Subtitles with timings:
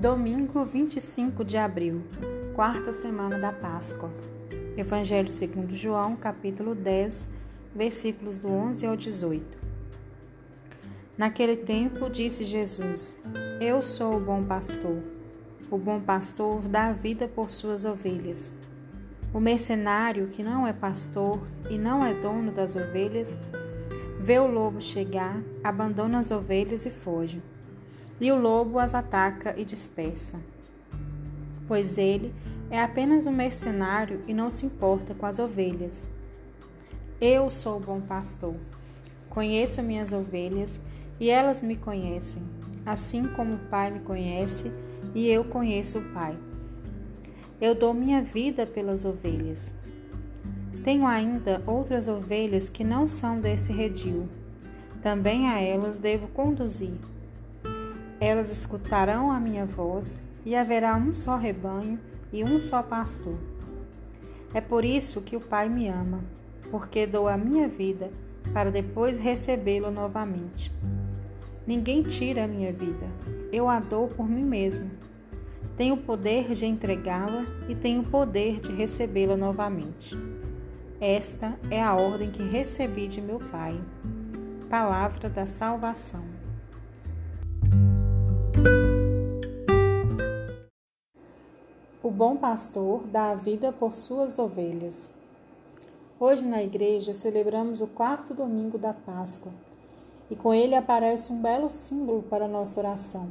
[0.00, 2.04] Domingo 25 de abril,
[2.54, 4.08] quarta semana da Páscoa.
[4.76, 7.28] Evangelho segundo João, capítulo 10,
[7.74, 9.58] versículos do 11 ao 18.
[11.16, 13.16] Naquele tempo disse Jesus:
[13.60, 15.02] Eu sou o bom pastor.
[15.68, 18.52] O bom pastor dá vida por suas ovelhas.
[19.34, 23.40] O mercenário, que não é pastor e não é dono das ovelhas,
[24.16, 27.42] vê o lobo chegar, abandona as ovelhas e foge
[28.20, 30.38] e o lobo as ataca e dispersa.
[31.66, 32.34] Pois ele
[32.70, 36.10] é apenas um mercenário e não se importa com as ovelhas.
[37.20, 38.54] Eu sou o bom pastor.
[39.28, 40.80] Conheço minhas ovelhas
[41.20, 42.42] e elas me conhecem,
[42.84, 44.72] assim como o Pai me conhece
[45.14, 46.36] e eu conheço o Pai.
[47.60, 49.74] Eu dou minha vida pelas ovelhas.
[50.84, 54.28] Tenho ainda outras ovelhas que não são desse redil.
[55.02, 56.98] Também a elas devo conduzir
[58.20, 61.98] elas escutarão a minha voz, e haverá um só rebanho
[62.32, 63.36] e um só pastor.
[64.54, 66.24] É por isso que o Pai me ama,
[66.70, 68.10] porque dou a minha vida
[68.52, 70.72] para depois recebê-lo novamente.
[71.66, 73.06] Ninguém tira a minha vida,
[73.52, 74.90] eu a dou por mim mesmo.
[75.76, 80.18] Tenho o poder de entregá-la e tenho o poder de recebê-la novamente.
[81.00, 83.78] Esta é a ordem que recebi de meu Pai.
[84.68, 86.37] Palavra da salvação.
[92.08, 95.10] O bom pastor dá a vida por suas ovelhas.
[96.18, 99.52] Hoje na igreja celebramos o quarto domingo da Páscoa
[100.30, 103.28] e com ele aparece um belo símbolo para a nossa oração.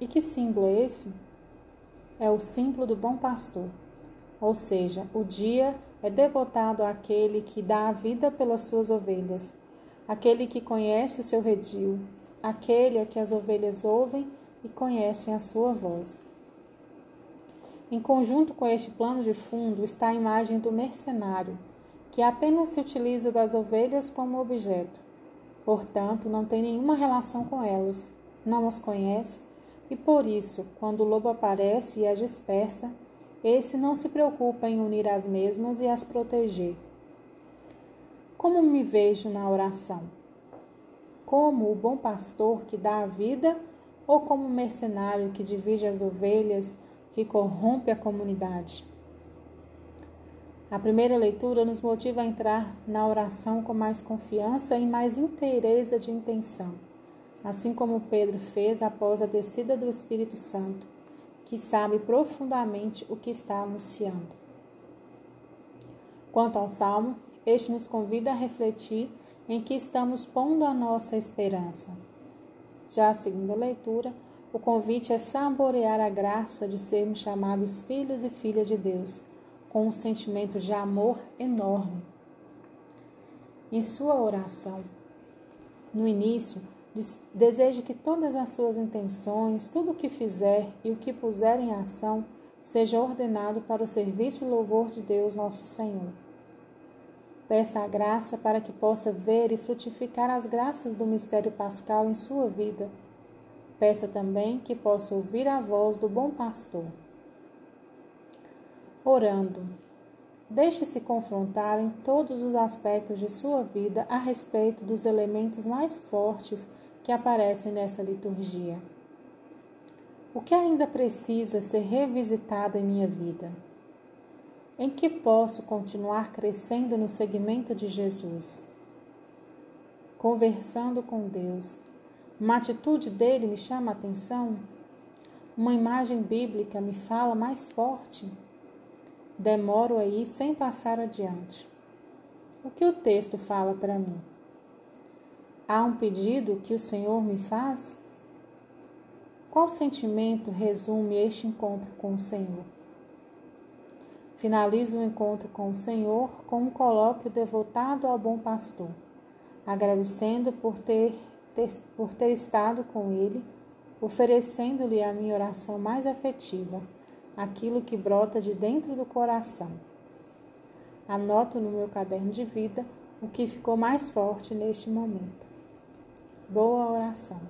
[0.00, 1.12] E que símbolo é esse?
[2.18, 3.68] É o símbolo do bom pastor,
[4.40, 9.52] ou seja, o dia é devotado àquele que dá a vida pelas suas ovelhas,
[10.08, 12.00] aquele que conhece o seu redil,
[12.42, 14.26] aquele a que as ovelhas ouvem
[14.64, 16.26] e conhecem a sua voz.
[17.90, 21.58] Em conjunto com este plano de fundo está a imagem do mercenário,
[22.10, 25.00] que apenas se utiliza das ovelhas como objeto.
[25.64, 28.04] Portanto, não tem nenhuma relação com elas,
[28.44, 29.40] não as conhece
[29.90, 32.90] e por isso, quando o lobo aparece e as dispersa,
[33.42, 36.76] esse não se preocupa em unir as mesmas e as proteger.
[38.36, 40.02] Como me vejo na oração?
[41.24, 43.56] Como o bom pastor que dá a vida
[44.06, 46.74] ou como o mercenário que divide as ovelhas?
[47.18, 48.84] Que corrompe a comunidade.
[50.70, 55.98] A primeira leitura nos motiva a entrar na oração com mais confiança e mais inteireza
[55.98, 56.76] de intenção,
[57.42, 60.86] assim como Pedro fez após a descida do Espírito Santo,
[61.44, 64.36] que sabe profundamente o que está anunciando.
[66.30, 69.10] Quanto ao salmo, este nos convida a refletir
[69.48, 71.88] em que estamos pondo a nossa esperança.
[72.88, 74.14] Já a segunda leitura,
[74.52, 79.20] o convite é saborear a graça de sermos chamados filhos e filhas de Deus,
[79.68, 82.02] com um sentimento de amor enorme.
[83.70, 84.82] Em sua oração,
[85.92, 86.62] no início,
[87.34, 91.74] deseje que todas as suas intenções, tudo o que fizer e o que puser em
[91.74, 92.24] ação,
[92.62, 96.10] seja ordenado para o serviço e louvor de Deus, nosso Senhor.
[97.46, 102.14] Peça a graça para que possa ver e frutificar as graças do mistério pascal em
[102.14, 102.90] sua vida
[103.78, 106.84] Peça também que possa ouvir a voz do bom pastor.
[109.04, 109.62] Orando,
[110.50, 116.66] deixe-se confrontar em todos os aspectos de sua vida a respeito dos elementos mais fortes
[117.04, 118.78] que aparecem nessa liturgia.
[120.34, 123.50] O que ainda precisa ser revisitado em minha vida?
[124.78, 128.66] Em que posso continuar crescendo no segmento de Jesus?
[130.18, 131.80] Conversando com Deus,
[132.40, 134.56] uma atitude dele me chama a atenção?
[135.56, 138.30] Uma imagem bíblica me fala mais forte?
[139.36, 141.66] Demoro aí sem passar adiante.
[142.64, 144.20] O que o texto fala para mim?
[145.66, 148.00] Há um pedido que o Senhor me faz?
[149.50, 152.64] Qual sentimento resume este encontro com o Senhor?
[154.36, 158.90] Finalizo o encontro com o Senhor com um colóquio devotado ao bom pastor,
[159.66, 161.18] agradecendo por ter
[161.58, 163.44] ter, por ter estado com ele,
[164.00, 166.80] oferecendo-lhe a minha oração mais afetiva,
[167.36, 169.72] aquilo que brota de dentro do coração.
[171.08, 172.86] Anoto no meu caderno de vida
[173.20, 175.46] o que ficou mais forte neste momento.
[176.48, 177.40] Boa oração.